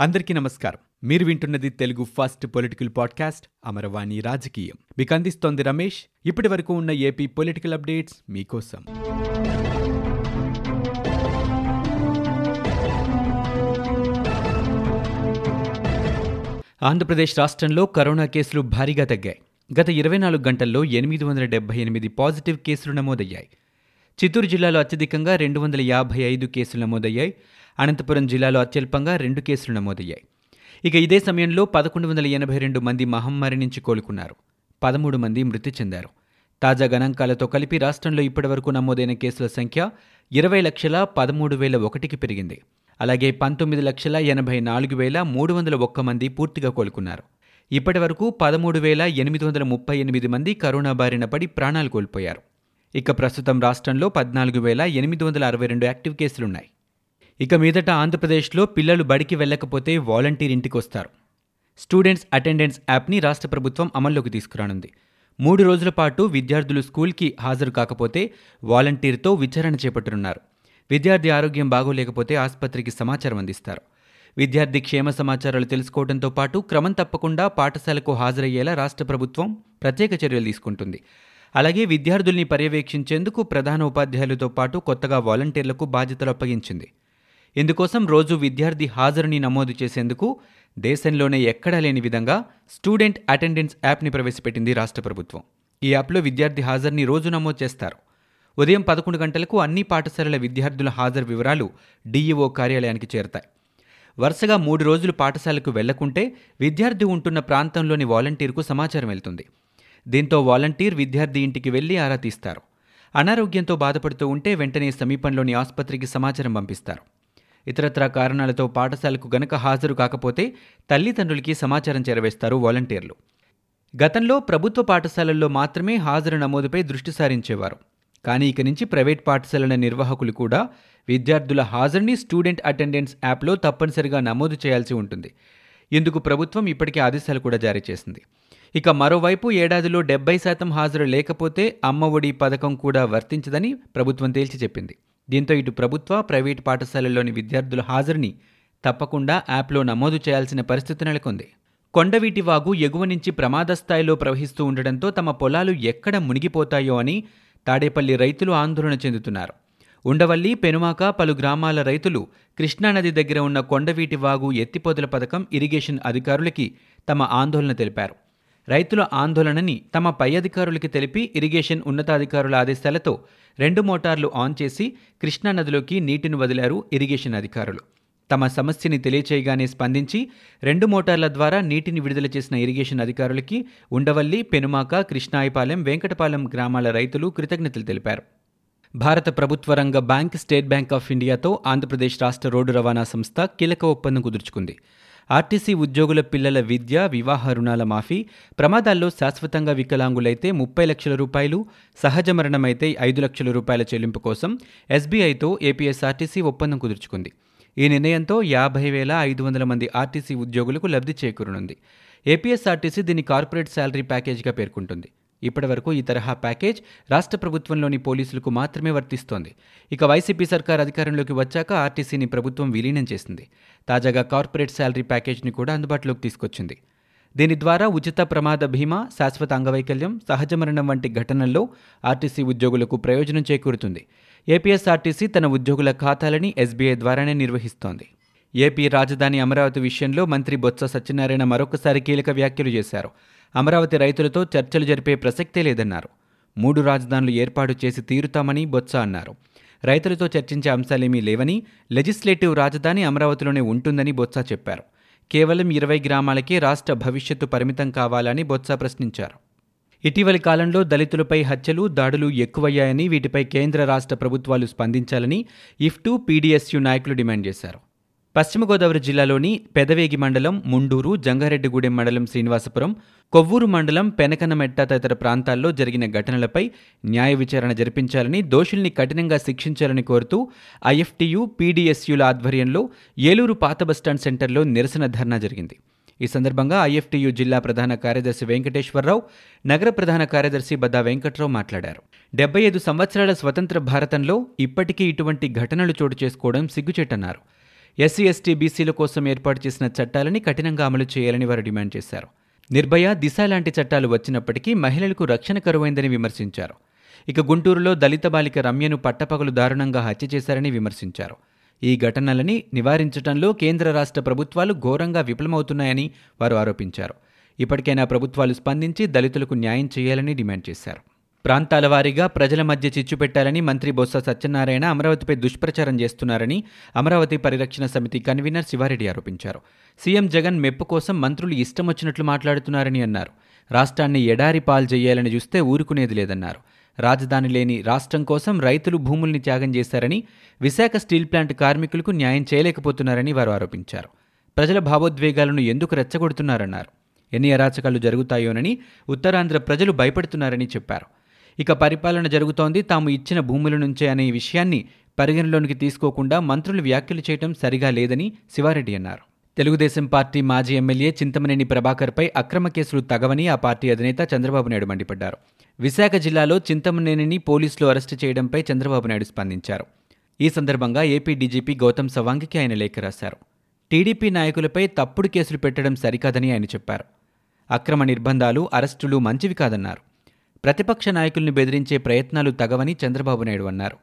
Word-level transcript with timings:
అందరికీ 0.00 0.34
నమస్కారం. 0.34 1.08
మీరు 1.08 1.24
వింటున్నది 1.24 1.70
Telugu 1.70 2.04
first 2.04 2.46
political 2.46 2.88
podcast 2.96 3.46
Amaravani 3.66 4.20
రాజకీయం. 4.20 4.74
మీకు 4.98 5.14
అందిస్తోంది 5.14 5.62
రమేష్. 5.62 6.04
ఇప్పటి 6.26 6.48
వరకు 6.48 6.74
ఉన్న 6.74 6.90
ఏపీ 6.90 7.26
పొలిటికల్ 7.26 7.74
అప్డేట్స్ 7.74 8.14
మీకోసం. 8.30 8.84
ఆంధ్రప్రదేశ్ 16.82 17.38
రాష్ట్రంలో 17.38 17.86
కరోనా 17.86 18.26
కేసులు 18.26 18.60
భారీగా 18.60 19.04
తగ్గాయి. 19.04 19.38
గత 19.80 19.88
ఇరవై 19.88 20.18
నాలుగు 20.18 20.42
గంటల్లో 20.48 20.84
ఎనిమిది 20.84 21.24
వందల 21.24 21.44
డెబ్బై 21.44 21.78
ఎనిమిది 21.78 22.08
పాజిటివ్ 22.08 22.58
కేసులు 22.58 22.94
నమోదయ్యాయి. 22.94 23.48
చిత్తూరు 24.24 24.46
జిల్లాలో 24.46 24.80
అత్యధికంగా 24.80 25.36
రెండు 25.36 25.60
వందల 25.60 25.80
యాభై 25.80 26.18
ఐదు 26.18 26.46
కేసులు 26.46 26.82
నమోదయ్యాయి. 26.82 27.34
అనంతపురం 27.78 28.26
జిల్లాలో 28.26 28.60
అత్యల్పంగా 28.60 29.16
రెండు 29.16 29.40
కేసులు 29.40 29.74
నమోదయ్యాయి. 29.74 30.22
ఇక 30.84 30.94
ఇదే 30.94 31.18
సమయంలో 31.18 31.64
పదకొండు 31.64 32.08
వందల 32.08 32.26
ఎనభై 32.26 32.58
రెండు 32.58 32.80
మంది 32.80 33.04
మహమ్మారి 33.04 33.56
నుంచి 33.56 33.80
కోలుకున్నారు. 33.80 34.34
పదమూడు 34.82 35.16
మంది 35.16 35.42
మృతి 35.42 35.70
చెందారు. 35.70 36.08
తాజా 36.62 36.86
గణాంకాలతో 36.86 37.46
కలిపి 37.46 37.78
రాష్ట్రంలో 37.78 38.22
ఇప్పటివరకు 38.22 38.70
నమోదైన 38.70 39.12
కేసుల 39.12 39.46
సంఖ్య 39.46 39.90
ఇరవై 40.32 40.60
లక్షల 40.60 41.04
పదమూడు 41.04 41.56
వేల 41.56 41.76
ఒకటికి 41.76 42.16
పెరిగింది. 42.16 42.62
అలాగే 43.00 43.30
పంతొమ్మిది 43.30 43.82
లక్షల 43.82 44.16
ఎనభై 44.16 44.60
నాలుగు 44.60 44.96
వేల 44.96 45.22
మూడు 45.22 45.54
వందల 45.54 45.74
ఒక్క 45.74 46.00
మంది 46.00 46.28
పూర్తిగా 46.28 46.70
కోలుకున్నారు. 46.70 47.22
ఇప్పటి 47.72 47.98
వరకు 47.98 48.30
పదమూడు 48.30 48.78
వేల 48.78 49.02
ఎనిమిది 49.02 49.44
వందల 49.44 49.62
ముప్పై 49.62 49.98
ఎనిమిది 49.98 50.26
మంది 50.26 50.54
కరోనా 50.54 50.92
బారిన 50.92 51.24
పడి 51.24 51.46
ప్రాణాలు 51.46 51.88
కోల్పోయారు. 51.88 52.40
ఇక 52.94 53.18
ప్రస్తుతం 53.18 53.60
రాష్ట్రంలో 53.60 54.08
పద్నాలుగు 54.08 54.60
వేల 54.60 54.80
ఎనిమిది 54.80 55.24
వందల 55.24 55.44
అరవై 55.44 55.66
రెండు 55.66 55.84
యాక్టివ్ 55.84 56.14
కేసులున్నాయి. 56.16 56.68
ఇక 57.40 57.54
మీదట 57.54 57.90
ఆంధ్రప్రదేశ్లో 57.90 58.66
పిల్లలు 58.66 59.02
బడికి 59.02 59.36
వెళ్ళకపోతే 59.36 59.98
వాలంటీర్ 59.98 60.52
ఇంటికి 60.52 60.76
వస్తారు 60.76 61.08
స్టూడెంట్స్ 61.78 62.26
అటెండెన్స్ 62.32 62.80
యాప్ని 62.90 63.20
రాష్ట్ర 63.20 63.48
ప్రభుత్వం 63.48 63.90
అమల్లోకి 63.96 64.30
తీసుకురానుంది. 64.30 64.92
మూడు 65.40 65.62
రోజుల 65.62 65.88
పాటు 65.88 66.22
విద్యార్థులు 66.22 66.80
స్కూల్కి 66.80 67.36
హాజరు 67.40 67.70
కాకపోతే 67.70 68.30
వాలంటీర్తో 68.64 69.34
విచారణ 69.34 69.74
చేపట్టనున్నారు. 69.74 70.40
విద్యార్థి 70.90 71.30
ఆరోగ్యం 71.30 71.68
బాగోలేకపోతే 71.68 72.36
ఆసుపత్రికి 72.36 72.90
సమాచారం 72.90 73.38
అందిస్తారు. 73.38 73.82
విద్యార్థి 74.36 74.80
క్షేమ 74.80 75.10
సమాచారాలు 75.10 75.64
తెలుసుకోవడంతో 75.64 76.30
పాటు 76.30 76.58
క్రమం 76.58 76.92
తప్పకుండా 76.92 77.48
పాఠశాలకు 77.48 78.12
హాజరయ్యేలా 78.12 78.74
రాష్ట్ర 78.74 79.04
ప్రభుత్వం 79.04 79.56
ప్రత్యేక 79.82 80.24
చర్యలు 80.24 80.44
తీసుకుంటుంది. 80.44 81.00
అలాగే 81.56 81.84
విద్యార్థుల్ని 81.84 82.44
పర్యవేక్షించేందుకు 82.44 83.42
ప్రధాన 83.42 83.82
ఉపాధ్యాయులతో 83.82 84.48
పాటు 84.48 84.78
కొత్తగా 84.78 85.18
వాలంటీర్లకు 85.18 85.84
బాధ్యతలు 85.84 86.30
అప్పగించింది. 86.30 86.88
ఇందుకోసం 87.56 88.06
రోజు 88.06 88.34
విద్యార్థి 88.34 88.86
హాజరుని 88.86 89.38
నమోదు 89.38 89.74
చేసేందుకు 89.82 90.40
దేశంలోనే 90.78 91.40
ఎక్కడా 91.40 91.80
లేని 91.80 92.00
విధంగా 92.00 92.44
స్టూడెంట్ 92.70 93.18
అటెండెన్స్ 93.28 93.76
యాప్ని 93.84 94.10
ప్రవేశపెట్టింది 94.10 94.74
రాష్ట్ర 94.74 95.02
ప్రభుత్వం. 95.02 95.42
ఈ 95.82 95.92
యాప్లో 95.92 96.20
విద్యార్థి 96.20 96.62
హాజరుని 96.62 97.04
రోజు 97.04 97.28
నమోదు 97.28 97.64
చేస్తారు. 97.64 97.96
ఉదయం 98.58 98.80
పదకొండు 98.80 99.18
గంటలకు 99.18 99.60
అన్ని 99.60 99.82
పాఠశాలల 99.82 100.36
విద్యార్థుల 100.36 100.88
హాజరు 100.88 101.24
వివరాలు 101.24 101.70
డీఈఓ 102.06 102.48
కార్యాలయానికి 102.48 103.08
చేరతాయి. 103.16 103.44
వరుసగా 104.18 104.56
మూడు 104.56 104.84
రోజులు 104.84 105.12
పాఠశాలకు 105.12 105.70
వెళ్ళకుంటే 105.70 106.32
విద్యార్థి 106.60 107.04
ఉంటున్న 107.04 107.38
ప్రాంతంలోని 107.38 108.04
వాలంటీర్కు 108.04 108.62
సమాచారం 108.62 109.08
వెళ్తుంది. 109.08 109.44
దీంతో 110.08 110.42
వాలంటీర్ 110.42 110.94
విద్యార్థి 110.94 111.40
ఇంటికి 111.40 111.70
వెళ్ళి 111.70 111.96
ఆరా 111.96 112.16
తీస్తారు. 112.16 112.60
అనారోగ్యంతో 113.14 113.76
బాధపడుతూ 113.76 114.28
ఉంటే 114.28 114.54
వెంటనే 114.54 114.90
సమీపంలోని 114.90 115.54
ఆసుపత్రికి 115.54 116.06
సమాచారం 116.06 116.54
పంపిస్తారు. 116.54 117.19
ఇతరత్రా 117.68 118.06
కారణాలతో 118.06 118.66
పాఠశాలకు 118.66 119.30
గనక 119.34 119.54
హాజరు 119.54 119.94
కాకపోతే 119.94 120.54
తల్లిదండ్రులకి 120.90 121.54
సమాచారం 121.54 122.04
చేరవేస్తారు 122.08 122.56
వాలంటీర్లు. 122.56 123.14
గతంలో 124.02 124.40
ప్రభుత్వ 124.40 124.82
పాఠశాలల్లో 124.82 125.48
మాత్రమే 125.48 125.96
హాజరు 125.96 126.36
నమోదుపై 126.36 126.82
దృష్టి 126.82 127.12
సారించేవారు. 127.12 127.76
కానీ 128.24 128.48
ఇక 128.48 128.60
నుంచి 128.60 128.84
ప్రైవేట్ 128.84 129.26
పాఠశాలల 129.26 129.74
నిర్వాహకులు 129.74 130.32
కూడా 130.32 130.68
విద్యార్థుల 131.08 131.60
హాజరుని 131.60 132.16
స్టూడెంట్ 132.16 132.60
అటెండెన్స్ 132.64 133.16
యాప్లో 133.24 133.56
తప్పనిసరిగా 133.56 134.20
నమోదు 134.20 134.56
చేయాల్సి 134.66 134.94
ఉంటుంది. 134.94 135.34
ఇందుకు 135.92 136.18
ప్రభుత్వం 136.18 136.66
ఇప్పటికే 136.66 137.00
ఆదేశాలు 137.00 137.38
కూడా 137.38 137.56
జారీ 137.56 137.82
చేసింది. 137.90 138.22
ఇక 138.74 138.88
మరోవైపు 138.88 139.50
ఏడాదిలో 139.50 140.00
డెబ్బై 140.00 140.38
శాతం 140.38 140.70
హాజరు 140.72 141.04
లేకపోతే 141.04 141.80
అమ్మ 141.84 142.04
ఒడి 142.04 142.32
పథకం 142.32 142.76
కూడా 142.76 143.04
వర్తించదని 143.04 143.74
ప్రభుత్వం 143.74 144.30
తేల్చి 144.32 144.58
చెప్పింది. 144.58 144.96
దీంతో 145.30 145.54
ఇటు 145.54 145.70
ప్రభుత్వ 145.70 146.22
ప్రైవేట్ 146.22 146.60
పాఠశాలల్లోని 146.66 147.30
విద్యార్థుల 147.30 147.80
హాజరుని 147.80 148.30
తప్పకుండా 148.84 149.42
యాప్లో 149.50 149.82
నమోదు 149.82 150.16
చేయాల్సిన 150.16 150.60
పరిస్థితి 150.60 151.04
నెలకొంది. 151.04 151.46
కొండవీటి 151.94 152.40
వాగు 152.40 152.74
ఎగువ 152.74 153.04
నుంచి 153.04 153.30
ప్రమాద 153.30 153.70
స్థాయిలో 153.72 154.14
ప్రవహిస్తూ 154.14 154.64
ఉండడంతో 154.64 155.10
తమ 155.10 155.30
పొలాలు 155.30 155.72
ఎక్కడ 155.72 156.16
మునిగిపోతాయో 156.16 156.96
అని 156.96 157.16
తాడేపల్లి 157.66 158.16
రైతులు 158.16 158.52
ఆందోళన 158.52 158.98
చెందుతున్నారు. 159.06 159.54
ఉండవల్లి 160.04 160.54
పెనుమాక 160.54 161.04
పలు 161.04 161.32
గ్రామాల 161.32 161.82
రైతులు 161.82 162.20
కృష్ణానది 162.58 163.10
దగ్గర 163.10 163.38
ఉన్న 163.38 163.60
కొండవీటి 163.60 164.16
వాగు 164.16 164.52
ఎత్తిపోతల 164.52 165.04
పథకం 165.04 165.46
ఇరిగేషన్ 165.52 165.98
అధికారులకి 166.06 166.66
తమ 167.08 167.22
ఆందోళన 167.22 167.72
తెలిపారు. 167.72 168.14
రైతుల 168.68 169.06
ఆందోళనని 169.12 169.82
తమ 169.94 170.10
పై 170.10 170.36
అధికారులకి 170.36 170.88
తెలిపి 170.88 171.30
ఇరిగేషన్ 171.36 171.82
ఉన్నతాధికారుల 171.86 172.54
ఆదేశాలతో 172.54 173.24
రెండు 173.58 173.82
మోటార్లు 173.82 174.32
ఆన్ 174.34 174.54
చేసి 174.62 174.92
కృష్ణానదిలోకి 175.22 176.00
నీటిని 176.00 176.36
వదిలారు 176.36 176.84
ఇరిగేషన్ 176.92 177.34
అధికారులు. 177.34 177.80
తమ 178.30 178.46
సమస్యని 178.46 178.98
తెలియచేయగానే 178.98 179.66
స్పందించి 179.66 180.30
రెండు 180.62 180.86
మోటార్ల 180.86 181.28
ద్వారా 181.28 181.60
నీటిని 181.60 182.00
విడుదల 182.00 182.26
చేసిన 182.26 182.56
ఇరిగేషన్ 182.56 183.00
అధికారులకి 183.00 183.64
ఉండవల్లి 183.92 184.42
పెనుమాక 184.42 185.00
కృష్ణాయిపాలెం 185.00 185.82
వెంకటపాలెం 185.82 186.50
గ్రామాల 186.54 186.90
రైతులు 186.90 187.26
కృతజ్ఞతలు 187.26 187.82
తెలిపారు. 187.82 188.22
భారత 188.96 189.38
ప్రభుత్వ 189.38 189.74
రంగ 189.74 189.98
బ్యాంక్ 189.98 190.36
స్టేట్ 190.36 190.68
బ్యాంక్ 190.68 190.92
ఆఫ్ 190.92 191.12
ఇండియాతో 191.12 191.62
ఆంధ్రప్రదేశ్ 191.66 192.22
రాష్ట్ర 192.22 192.48
రోడ్డు 192.48 192.72
రవాణా 192.72 193.04
సంస్థ 193.04 193.40
కీలక 193.40 193.84
ఒప్పందం 193.84 194.20
కుదుర్చుకుంది. 194.20 194.76
ఆర్టీసీ 195.30 195.74
ఉద్యోగుల 195.74 196.20
పిల్లల 196.20 196.60
విద్య 196.60 197.08
వివాహ 197.12 197.52
రుణాల 197.52 197.82
మాఫీ 197.82 198.26
ప్రమాదాల్లో 198.58 199.10
శాశ్వతంగా 199.10 199.72
వికలాంగులైతే 199.72 200.52
ముప్పై 200.52 200.84
లక్షల 200.84 201.14
రూపాయలు 201.14 201.58
సహజ 202.02 202.30
మరణమైతే 202.30 202.96
ఐదు 203.00 203.20
లక్షల 203.20 203.52
రూపాయల 203.52 203.82
చెల్లింపు 203.82 204.18
కోసం 204.18 204.58
ఎస్బీఐతో 204.90 205.58
ఏపీఎస్ఆర్టీసీ 205.62 206.40
ఒప్పందం 206.40 206.78
కుదుర్చుకుంది. 206.78 207.32
ఈ 207.78 207.88
నిర్ణయంతో 207.88 208.42
యాభై 208.42 208.90
వేల 208.90 209.12
ఐదు 209.12 209.42
వందల 209.42 209.64
మంది 209.64 209.88
ఆర్టీసీ 209.96 210.34
ఉద్యోగులకు 210.34 210.86
లబ్ధి 210.86 211.16
చేకూరనుంది. 211.24 211.76
ఏపీఎస్ఆర్టీసీ 212.26 213.02
దీన్ని 213.02 213.22
కార్పొరేట్ 213.22 213.74
శాలరీ 213.76 214.02
ప్యాకేజీగా 214.02 214.52
పేర్కొంటుంది. 214.52 215.08
ఇప్పటివరకు 215.42 215.92
ఈ 215.92 216.02
తరహా 216.02 216.32
ప్యాకేజ్ 216.34 216.78
రాష్ట్ర 217.10 217.36
ప్రభుత్వంలోని 217.38 217.98
పోలీసులకు 217.98 218.50
మాత్రమే 218.50 218.90
వర్తిస్తోంది. 218.90 219.54
ఇక 219.92 220.04
వైసీపీ 220.04 220.44
సర్కార్ 220.44 220.80
అధికారంలోకి 220.80 221.32
వచ్చాక 221.32 221.72
ఆర్టీసీని 221.72 222.26
ప్రభుత్వం 222.26 222.70
విలీనం 222.70 223.06
చేసింది. 223.12 223.48
తాజాగా 223.88 224.22
కార్పొరేట్ 224.22 224.70
శాలరీ 224.70 225.02
ప్యాకేజ్ని 225.02 225.50
కూడా 225.50 225.74
అందుబాటులోకి 225.74 226.20
తీసుకొచ్చింది. 226.20 226.78
దీని 227.36 227.60
ద్వారా 227.60 227.86
ఉచిత 227.86 228.20
ప్రమాద 228.20 228.64
బీమా 228.64 229.08
శాశ్వత 229.18 229.52
అంగవైకల్యం 229.52 230.20
సహజ 230.28 230.54
మరణం 230.54 230.86
వంటి 230.86 231.08
ఘటనల్లో 231.08 231.68
ఆర్టీసీ 232.04 232.42
ఉద్యోగులకు 232.42 232.96
ప్రయోజనం 232.96 233.44
చేకూరుతుంది. 233.50 234.06
ఏపీఎస్ఆర్టీసీ 234.48 235.26
తన 235.26 235.46
ఉద్యోగుల 235.46 235.92
ఖాతాలని 235.92 236.54
ఎస్బీఐ 236.58 236.94
ద్వారానే 236.94 237.34
నిర్వహిస్తోంది. 237.34 238.06
ఏపీ 238.56 238.88
రాజధాని 238.88 239.40
అమరావతి 239.40 239.80
విషయంలో 239.80 240.26
మంత్రి 240.26 240.56
బొత్స 240.56 240.84
సత్యనారాయణ 240.84 241.44
మరొకసారి 241.44 242.00
కీలక 242.00 242.30
వ్యాఖ్యలు 242.30 242.68
చేశారు. 242.68 243.10
అమరావతి 243.56 243.96
రైతులతో 243.96 244.46
చర్చలు 244.56 244.84
జరిపే 244.84 245.14
ప్రసక్తే 245.14 245.62
లేదన్నారు. 245.62 246.08
మూడు 246.58 246.80
రాజధానులు 246.80 247.30
ఏర్పాటు 247.30 247.74
చేసి 247.84 248.02
తీరుతామని 248.02 248.64
బొత్స 248.64 248.96
అన్నారు. 248.96 249.34
రైతులతో 249.84 250.26
చర్చించే 250.26 250.70
అంశాలేమీ 250.70 251.20
లేవని 251.20 251.62
లెజిస్లేటివ్ 251.92 252.56
రాజధాని 252.56 253.04
అమరావతిలోనే 253.04 253.60
ఉంటుందని 253.60 254.12
బొత్స 254.12 254.52
చెప్పారు. 254.52 254.82
కేవలం 255.30 255.70
ఇరవై 255.70 256.02
గ్రామాలకే 256.06 256.58
రాష్ట్ర 256.58 256.92
భవిష్యత్తు 256.92 257.46
పరిమితం 257.46 257.90
కావాలని 257.90 258.42
బొత్స 258.42 258.72
ప్రశ్నించారు. 258.72 259.50
ఇటీవలి 260.04 260.38
కాలంలో 260.38 260.84
దళితులపై 260.84 261.42
హత్యలు 261.42 261.88
దాడులు 261.88 262.30
ఎక్కువయ్యాయని 262.30 263.08
వీటిపై 263.08 263.44
కేంద్ర 263.44 263.84
రాష్ట్ర 263.84 264.14
ప్రభుత్వాలు 264.14 264.66
స్పందించాలని 264.66 265.44
ఇఫ్టు 265.80 266.16
పీడీఎస్యు 266.16 266.80
నాయకులు 266.80 267.14
డిమాండ్ 267.14 267.46
చేశారు. 267.46 267.89
పశ్చిమ 268.36 268.64
గోదావరి 268.64 269.00
జిల్లాలోని 269.00 269.50
పెదవేగి 269.76 270.16
మండలం 270.16 270.62
ముండూరు 270.66 271.12
జంగారెడ్డిగూడెం 271.16 271.96
మండలం 271.96 272.24
శ్రీనివాసపురం 272.26 272.90
కొవ్వూరు 273.32 273.66
మండలం 273.66 274.06
పెనకనమెట్ట 274.08 274.76
తదితర 274.80 275.14
ప్రాంతాల్లో 275.14 275.68
జరిగిన 275.72 276.06
ఘటనలపై 276.18 276.62
న్యాయ 277.04 277.32
విచారణ 277.34 277.72
జరిపించాలని 277.72 278.40
దోషుల్ని 278.54 278.90
కఠినంగా 278.90 279.38
శిక్షించాలని 279.46 280.02
కోరుతూ 280.02 280.38
ఐఎఫ్టీయు 280.86 281.42
పీడీఎస్యుల 281.60 282.22
ఆధ్వర్యంలో 282.30 282.82
ఏలూరు 283.30 283.56
పాత 283.64 283.82
బస్టాండ్ 283.90 284.24
సెంటర్లో 284.26 284.64
నిరసన 284.76 285.06
ధర్నా 285.18 285.38
జరిగింది. 285.38 285.76
ఈ 286.20 286.26
సందర్భంగా 286.26 286.78
ఐఎఫ్టీయు 286.84 287.30
జిల్లా 287.30 287.58
ప్రధాన 287.58 287.92
కార్యదర్శి 287.94 288.44
వెంకటేశ్వరరావు 288.44 289.22
నగర 289.64 289.88
ప్రధాన 289.90 290.24
కార్యదర్శి 290.34 290.74
బద్దా 290.82 291.00
వెంకట్రావు 291.00 291.52
మాట్లాడారు. 291.58 292.02
డెబ్బై 292.32 292.62
ఐదు 292.62 292.80
సంవత్సరాల 292.88 293.32
స్వతంత్ర 293.32 293.78
భారతంలో 293.92 294.36
ఇప్పటికీ 294.66 295.04
ఇటువంటి 295.12 295.48
ఘటనలు 295.62 295.94
చోటు 296.02 296.16
చేసుకోవడం 296.24 296.68
సిగ్గుచేటన్నారు. 296.68 297.40
ఎస్సీ 298.04 298.24
ఎస్టీ 298.28 298.54
బీసీల 298.54 298.90
కోసం 298.90 299.28
ఏర్పాటు 299.28 299.60
చేసిన 299.66 299.90
చట్టాలని 299.98 300.40
కఠినంగా 300.40 300.86
అమలు 300.86 301.06
చేయాలని 301.18 301.44
వారు 301.44 301.60
డిమాండ్ 301.60 301.96
చేశారు. 301.96 302.28
నిర్భయ 302.72 303.14
దిశ 303.14 303.36
లాంటి 303.44 303.72
చట్టాలు 303.80 304.08
వచ్చినప్పటికీ 304.08 304.74
మహిళలకు 304.74 305.24
రక్షణ 305.24 305.58
కరువైందని 305.58 306.08
విమర్శించారు. 306.08 306.74
ఇక 307.28 307.40
గుంటూరులో 307.40 307.94
దళిత 307.94 308.26
బాలిక 308.26 308.58
రమ్యను 308.58 308.96
పట్టపగలు 308.96 309.50
దారుణంగా 309.50 310.00
హత్య 310.00 310.28
చేశారని 310.34 310.70
విమర్శించారు. 310.70 311.36
ఈ 311.82 311.96
ఘటనలని 311.96 312.64
నివారించడంలో 312.74 313.52
కేంద్ర 313.52 313.92
రాష్ట్ర 313.92 314.20
ప్రభుత్వాలు 314.20 314.72
ఘోరంగా 314.72 315.20
విఫలమవుతున్నాయని 315.20 316.10
వారు 316.40 316.54
ఆరోపించారు. 316.54 317.14
ఇప్పటికైనా 317.60 318.04
ప్రభుత్వాలు 318.04 318.52
స్పందించి 318.52 319.06
దళితులకు 319.06 319.54
న్యాయం 319.54 319.90
చేయాలని 319.98 320.34
డిమాండ్ 320.34 320.70
చేశారు. 320.70 321.09
ప్రాంతాల 321.44 321.86
వారీగా 321.86 322.26
ప్రజల 322.26 322.62
మధ్య 322.62 322.90
చిచ్చు 322.98 323.16
పెట్టాలని 323.16 323.60
మంత్రి 323.60 323.90
బొత్స 323.90 324.16
సత్యనారాయణ 324.16 324.84
అమరావతిపై 324.84 325.34
దుష్ప్రచారం 325.34 326.00
చేస్తున్నారని 326.00 326.64
అమరావతి 326.96 327.36
పరిరక్షణ 327.36 327.86
సమితి 327.86 328.18
కన్వీనర్ 328.18 328.64
శివారెడ్డి 328.64 329.08
ఆరోపించారు. 329.08 329.60
సీఎం 330.00 330.28
జగన్ 330.28 330.60
మెప్పు 330.60 330.84
కోసం 330.84 331.20
మంత్రులు 331.20 331.54
ఇష్టం 331.54 331.86
వచ్చినట్లు 331.86 332.24
మాట్లాడుతున్నారని 332.24 333.02
అన్నారు. 333.02 333.30
రాష్ట్రాన్ని 333.72 334.20
ఎడారి 334.20 334.60
పాలు 334.60 334.86
చేయాలని 334.86 335.30
చూస్తే 335.34 335.60
ఊరుకునేది 335.60 336.14
లేదన్నారు. 336.14 336.60
రాజధాని 337.00 337.48
లేని 337.48 337.82
రాష్ట్రం 337.82 338.24
కోసం 338.24 338.60
రైతులు 338.60 338.96
భూముల్ని 338.96 339.38
త్యాగం 339.38 339.74
చేశారని 339.74 340.22
విశాఖ 340.60 340.90
స్టీల్ 340.96 341.24
ప్లాంట్ 341.24 341.52
కార్మికులకు 341.52 342.10
న్యాయం 342.10 342.46
చేయలేకపోతున్నారని 342.54 343.32
వారు 343.32 343.50
ఆరోపించారు. 343.50 344.08
ప్రజల 344.56 344.78
భావోద్వేగాలను 344.78 345.60
ఎందుకు 345.60 345.94
రెచ్చగొడుతున్నారన్నారు. 345.94 346.90
ఎన్ని 347.32 347.52
అరాచకాలు 347.52 347.98
జరుగుతాయోనని 347.98 348.78
ఉత్తరాంధ్ర 349.08 349.58
ప్రజలు 349.58 349.92
భయపడుతున్నారని 349.92 350.66
చెప్పారు. 350.66 351.19
ఇక 351.58 351.72
పరిపాలన 351.72 352.26
జరుగుతోంది. 352.26 352.82
తాము 352.82 353.10
ఇచ్చిన 353.10 353.40
భూముల 353.40 353.76
నుంచే 353.76 354.08
అనే 354.08 354.30
విషయాన్ని 354.30 354.84
పరిగణలోనికి 355.18 355.74
తీసుకోకుండా 355.74 356.40
మంత్రులు 356.40 356.82
వ్యాఖ్యలు 356.82 357.22
చేయడం 357.30 357.54
సరిగా 357.54 357.90
లేదని 357.90 358.32
శివారెడ్డి 358.54 358.94
అన్నారు. 358.94 359.30
తెలుగుదేశం 359.56 360.06
పార్టీ 360.06 360.40
మాజీ 360.40 360.76
ఎమ్మెల్యే 360.76 361.10
చింతమనేని 361.10 361.64
ప్రభాకర్పై 361.64 362.30
అక్రమ 362.36 362.68
కేసులు 362.68 363.00
తగవని 363.00 363.48
ఆ 363.48 363.54
పార్టీ 363.54 363.90
అధినేత 363.90 364.34
చంద్రబాబు 364.34 364.68
నాయుడు 364.68 364.86
మండిపడ్డారు. 364.86 365.36
విశాఖ 365.80 366.12
జిల్లాలో 366.12 366.58
చింతమనేనిని 366.58 367.38
పోలీసులు 367.38 367.88
అరెస్టు 367.88 368.16
చేయడంపై 368.24 368.64
చంద్రబాబు 368.72 369.08
నాయుడు 369.08 369.24
స్పందించారు. 369.24 369.86
ఈ 370.40 370.50
సందర్భంగా 370.50 371.02
ఏపీ 371.02 371.34
డీజీపీ 371.34 371.74
గౌతమ్ 371.74 372.08
సవాంగికి 372.08 372.58
ఆయన 372.58 372.74
లేఖ 372.74 372.92
రాశారు. 372.98 373.36
టీడీపీ 373.90 374.30
నాయకులపై 374.30 374.86
తప్పుడు 374.86 375.28
కేసులు 375.28 375.58
పెట్టడం 375.58 375.96
సరికాదని 375.96 376.52
ఆయన 376.52 376.64
చెప్పారు. 376.64 377.04
అక్రమ 377.70 378.04
నిర్బంధాలు 378.04 378.70
అరెస్టులు 378.74 379.18
మంచివి 379.18 379.54
కాదన్నారు. 379.54 380.09
ప్రతిపక్ష 380.64 381.08
నాయకుల్ని 381.08 381.52
బెదిరించే 381.52 381.98
ప్రయత్నాలు 381.98 382.50
తగవని 382.50 382.96
చంద్రబాబు 383.06 383.42
నాయుడు 383.42 383.64
అన్నారు. 383.64 383.96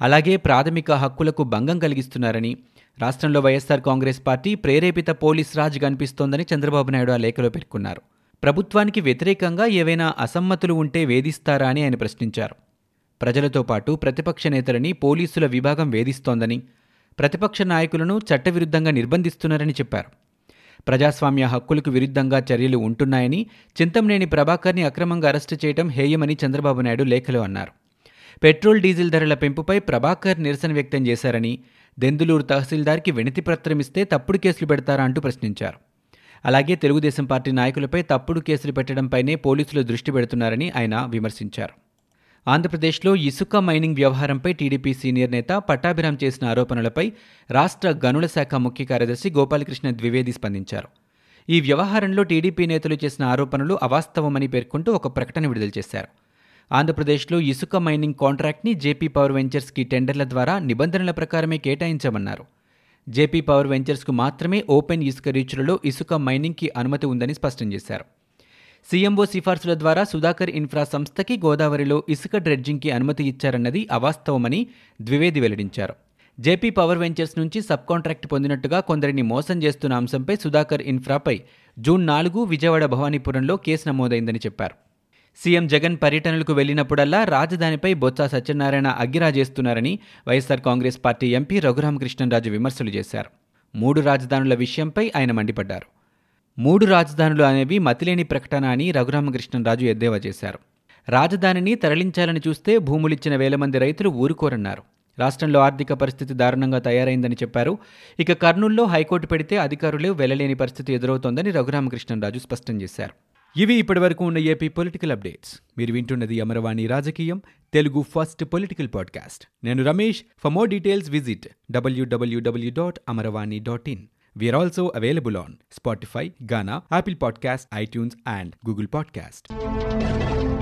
అలాగే 0.00 0.36
ప్రాథమిక 0.36 0.92
హక్కులకు 0.92 1.42
భంగం 1.42 1.78
కలిగిస్తున్నారని 1.78 2.56
రాష్ట్రంలో 2.98 3.40
వైఎస్సార్ 3.40 3.80
కాంగ్రెస్ 3.80 4.26
పార్టీ 4.26 4.54
ప్రేరేపిత 4.54 5.10
పోలీస్ 5.10 5.56
రాజ్ 5.56 5.78
కనిపిస్తోందని 5.78 6.46
చంద్రబాబు 6.54 6.90
నాయుడు 6.90 7.12
ఆ 7.12 7.16
లేఖలో 7.16 7.48
పేర్కొన్నారు. 7.48 8.02
ప్రభుత్వానికి 8.42 9.00
వ్యతిరేకంగా 9.00 9.66
ఏవైనా 9.66 10.14
అసమ్మతులు 10.18 10.74
ఉంటే 10.74 11.04
వేధిస్తారా 11.04 11.68
అని 11.68 11.82
ఆయన 11.82 11.94
ప్రశ్నించారు. 11.94 12.54
ప్రజలతో 13.22 13.62
పాటు 13.62 13.92
ప్రతిపక్ష 13.92 14.46
నేతలని 14.46 14.92
పోలీసుల 14.92 15.46
విభాగం 15.46 15.90
వేధిస్తోందని 15.90 16.62
ప్రతిపక్ష 17.18 17.62
నాయకులను 17.62 18.18
చట్టవిరుద్ధంగా 18.18 18.90
నిర్బంధిస్తున్నారని 18.90 19.72
చెప్పారు. 19.72 20.27
ప్రజాస్వామ్య 20.88 21.44
హక్కులకు 21.44 21.90
విరుద్ధంగా 21.90 22.44
చర్యలు 22.52 22.78
ఉంటున్నాయని 22.78 23.46
చింతంనేని 23.82 24.26
ప్రభాకర్ని 24.26 24.82
అక్రమంగా 24.82 25.28
అరెస్టు 25.28 25.66
చేయడం 25.66 25.88
హేయమని 25.88 26.36
చంద్రబాబు 26.46 26.80
నాయుడు 26.80 27.04
లేఖలో 27.04 27.40
అన్నారు. 27.40 27.72
పెట్రోల్ 28.42 28.80
డీజిల్ 28.80 29.10
ధరల 29.10 29.34
పెంపుపై 29.34 29.78
ప్రభాకర్ 29.78 30.42
నిరసన 30.42 30.72
వ్యక్తం 30.72 31.06
చేశారని 31.06 31.58
దెందులూరు 31.98 32.42
తహసీల్దార్కి 32.42 33.10
వినతి 33.10 33.40
పత్రం 33.40 33.78
ఇస్తే 33.78 34.04
తప్పుడు 34.04 34.38
కేసులు 34.38 34.68
పెడతారా 34.68 35.04
అంటూ 35.04 35.20
ప్రశ్నించారు. 35.20 35.78
అలాగే 36.44 36.74
తెలుగుదేశం 36.74 37.24
పార్టీ 37.24 37.52
నాయకులపై 37.52 38.02
తప్పుడు 38.02 38.40
కేసులు 38.40 38.72
పెట్టడంపైనే 38.72 39.34
పోలీసులు 39.34 39.82
దృష్టి 39.82 40.12
పెడుతున్నారని 40.12 40.70
ఆయన 40.76 41.06
విమర్శించారు. 41.10 41.87
ఆంధ్రప్రదేశ్లో 42.46 43.14
ఇసుక 43.14 43.56
మైనింగ్ 43.56 43.96
వ్యవహారంపై 43.96 44.52
టీడీపీ 44.52 44.94
సీనియర్ 44.94 45.30
నేత 45.30 45.52
పట్టాభిరాం 45.68 46.18
చేసిన 46.24 46.48
ఆరోపణలపై 46.48 47.12
రాష్ట్ర 47.50 47.88
గనుల 48.06 48.26
శాఖ 48.26 48.54
ముఖ్య 48.54 48.84
కార్యదర్శి 48.84 49.30
గోపాలకృష్ణ 49.30 49.90
ద్వివేది 49.90 50.32
స్పందించారు. 50.32 50.88
ఈ 51.48 51.60
వ్యవహారంలో 51.60 52.22
టీడీపీ 52.22 52.66
నేతలు 52.66 52.96
చేసిన 53.04 53.24
ఆరోపణలు 53.24 53.78
అవాస్తవమని 53.82 54.48
పేర్కొంటూ 54.48 54.92
ఒక 54.92 55.16
ప్రకటన 55.16 55.46
విడుదల 55.46 55.70
చేశారు. 55.78 56.08
ఆంధ్రప్రదేశ్లో 56.72 57.40
ఇసుక 57.40 57.76
మైనింగ్ 57.76 58.14
కాంట్రాక్ట్ని 58.14 58.74
జేపీ 58.74 59.08
పవర్ 59.08 59.32
వెంచర్స్కి 59.32 59.84
టెండర్ల 59.84 60.24
ద్వారా 60.24 60.58
నిబంధనల 60.58 61.10
ప్రకారమే 61.10 61.58
కేటాయించామన్నారు. 61.58 62.44
జేపీ 63.08 63.40
పవర్ 63.40 63.66
వెంచర్స్కు 63.66 64.12
మాత్రమే 64.12 64.64
ఓపెన్ 64.68 65.02
ఇసుక 65.02 65.28
రీచ్లలో 65.28 65.78
ఇసుక 65.84 66.14
మైనింగ్కి 66.14 66.70
అనుమతి 66.76 67.06
ఉందని 67.06 67.34
స్పష్టం 67.34 67.72
చేశారు. 67.72 68.04
సీఎంఓ 68.86 69.24
సిఫార్సుల 69.24 69.74
ద్వారా 69.74 70.04
సుధాకర్ 70.04 70.50
ఇన్ఫ్రా 70.50 70.84
సంస్థకి 70.84 71.34
గోదావరిలో 71.44 72.04
ఇసుక 72.08 72.36
డ్రెడ్జింగ్కి 72.36 72.90
అనుమతి 72.90 73.24
ఇచ్చారన్నది 73.28 73.88
అవాస్తవమని 73.92 74.66
ద్వివేది 75.02 75.40
వెల్లడించారు. 75.40 75.94
జేపీ 76.40 76.70
పవర్ 76.70 76.98
వెంచర్స్ 76.98 77.38
నుంచి 77.38 77.60
సబ్ 77.62 77.84
కాంట్రాక్ట్ 77.88 78.26
పొందినట్టుగా 78.32 78.80
కొందరిని 78.80 79.22
మోసం 79.22 79.62
చేస్తున్న 79.62 79.94
అంశంపై 79.94 80.36
సుధాకర్ 80.36 80.82
ఇన్ఫ్రాపై 80.82 81.40
జూన్ 81.78 82.06
నాలుగు 82.06 82.42
విజయవాడ 82.44 82.84
భవానీపురంలో 82.84 83.56
కేసు 83.56 83.88
నమోదైందని 83.88 84.38
చెప్పారు. 84.38 84.74
సీఎం 85.38 85.66
జగన్ 85.66 85.98
పర్యటనలకు 86.02 86.52
వెళ్ళినప్పుడల్లా 86.52 87.24
రాజధానిపై 87.24 87.94
Botsa 87.94 88.22
Satyanarayana 88.22 88.86
అగ్గిరాజేస్తున్నారని 88.86 89.98
YSR 90.28 90.60
Congress 90.60 91.00
party 91.04 91.34
MP 91.34 91.58
Raghuramakrishnaraju 91.60 92.50
విమర్శలు 92.50 92.90
చేశారు. 92.90 93.30
మూడు 93.74 94.00
రాజధానుల 94.00 94.54
విషయంపై 94.54 95.12
ఆయన 95.16 95.32
మండిపడ్డారు. 95.32 95.97
మూడు 96.58 96.86
రాజధానులు 96.86 97.42
అనేవి 97.42 97.78
మతిలేని 97.78 98.22
ప్రకటన 98.22 98.64
అని 98.64 98.90
రఘురామకృష్ణరాజు 98.90 99.84
ఎద్దేవా 99.84 100.16
చేశారు. 100.16 100.58
రాజధానిని 101.08 101.74
తరలించాలని 101.74 102.40
చూస్తే 102.48 102.78
భూములిచ్చిన 102.78 103.36
వేల 103.36 103.56
మంది 103.56 103.78
రైతులు 103.78 104.08
ఊరుకోరన్నారు. 104.08 104.82
రాష్ట్రంలో 105.18 105.60
ఆర్థిక 105.60 105.92
పరిస్థితి 105.92 106.34
దారుణంగా 106.34 106.78
తయారైందని 106.78 107.34
చెప్పారు. 107.34 107.78
ఇక 108.20 108.32
కర్నూల్లో 108.32 108.84
హైకోర్టు 108.84 109.26
పెడితే 109.26 109.56
అధికారులు 109.56 110.12
వెళ్ళలేని 110.12 110.54
పరిస్థితి 110.54 110.94
ఎదురవుతోందని 110.94 111.50
రఘురామకృష్ణరాజు 111.50 112.38
స్పష్టం 112.38 112.82
చేశారు. 112.82 113.14
ఇవి 113.60 113.74
ఇప్పటివరకు 113.74 114.24
ఉన్న 114.24 114.38
ఏపీ 114.38 114.68
పొలిటికల్ 114.68 115.12
అప్డేట్స్. 115.12 115.60
మీరు 115.78 115.92
వింటున్నది 115.92 116.40
అమరవాణి 116.40 116.86
రాజకీయం 116.86 117.42
తెలుగు 117.74 118.04
ఫస్ట్ 118.14 118.44
పొలిటికల్ 118.44 118.88
పాడ్కాస్ట్. 118.94 119.44
నేను 119.64 119.84
Ramesh. 119.84 120.22
For 120.38 120.52
more 120.52 120.70
details 120.70 121.10
visit 121.10 121.48
WWW 121.70 122.70
dot 122.70 122.98
Amaravani 123.08 123.58
dot 123.58 123.88
in. 123.88 124.02
We 124.38 124.50
are 124.52 124.54
also 124.56 124.88
available 124.90 125.36
on 125.36 125.58
Spotify, 125.68 126.32
Ghana, 126.46 126.84
Apple 126.92 127.14
Podcast, 127.14 127.66
iTunes, 127.70 128.14
and 128.24 128.54
Google 128.64 128.86
Podcast. 128.86 130.57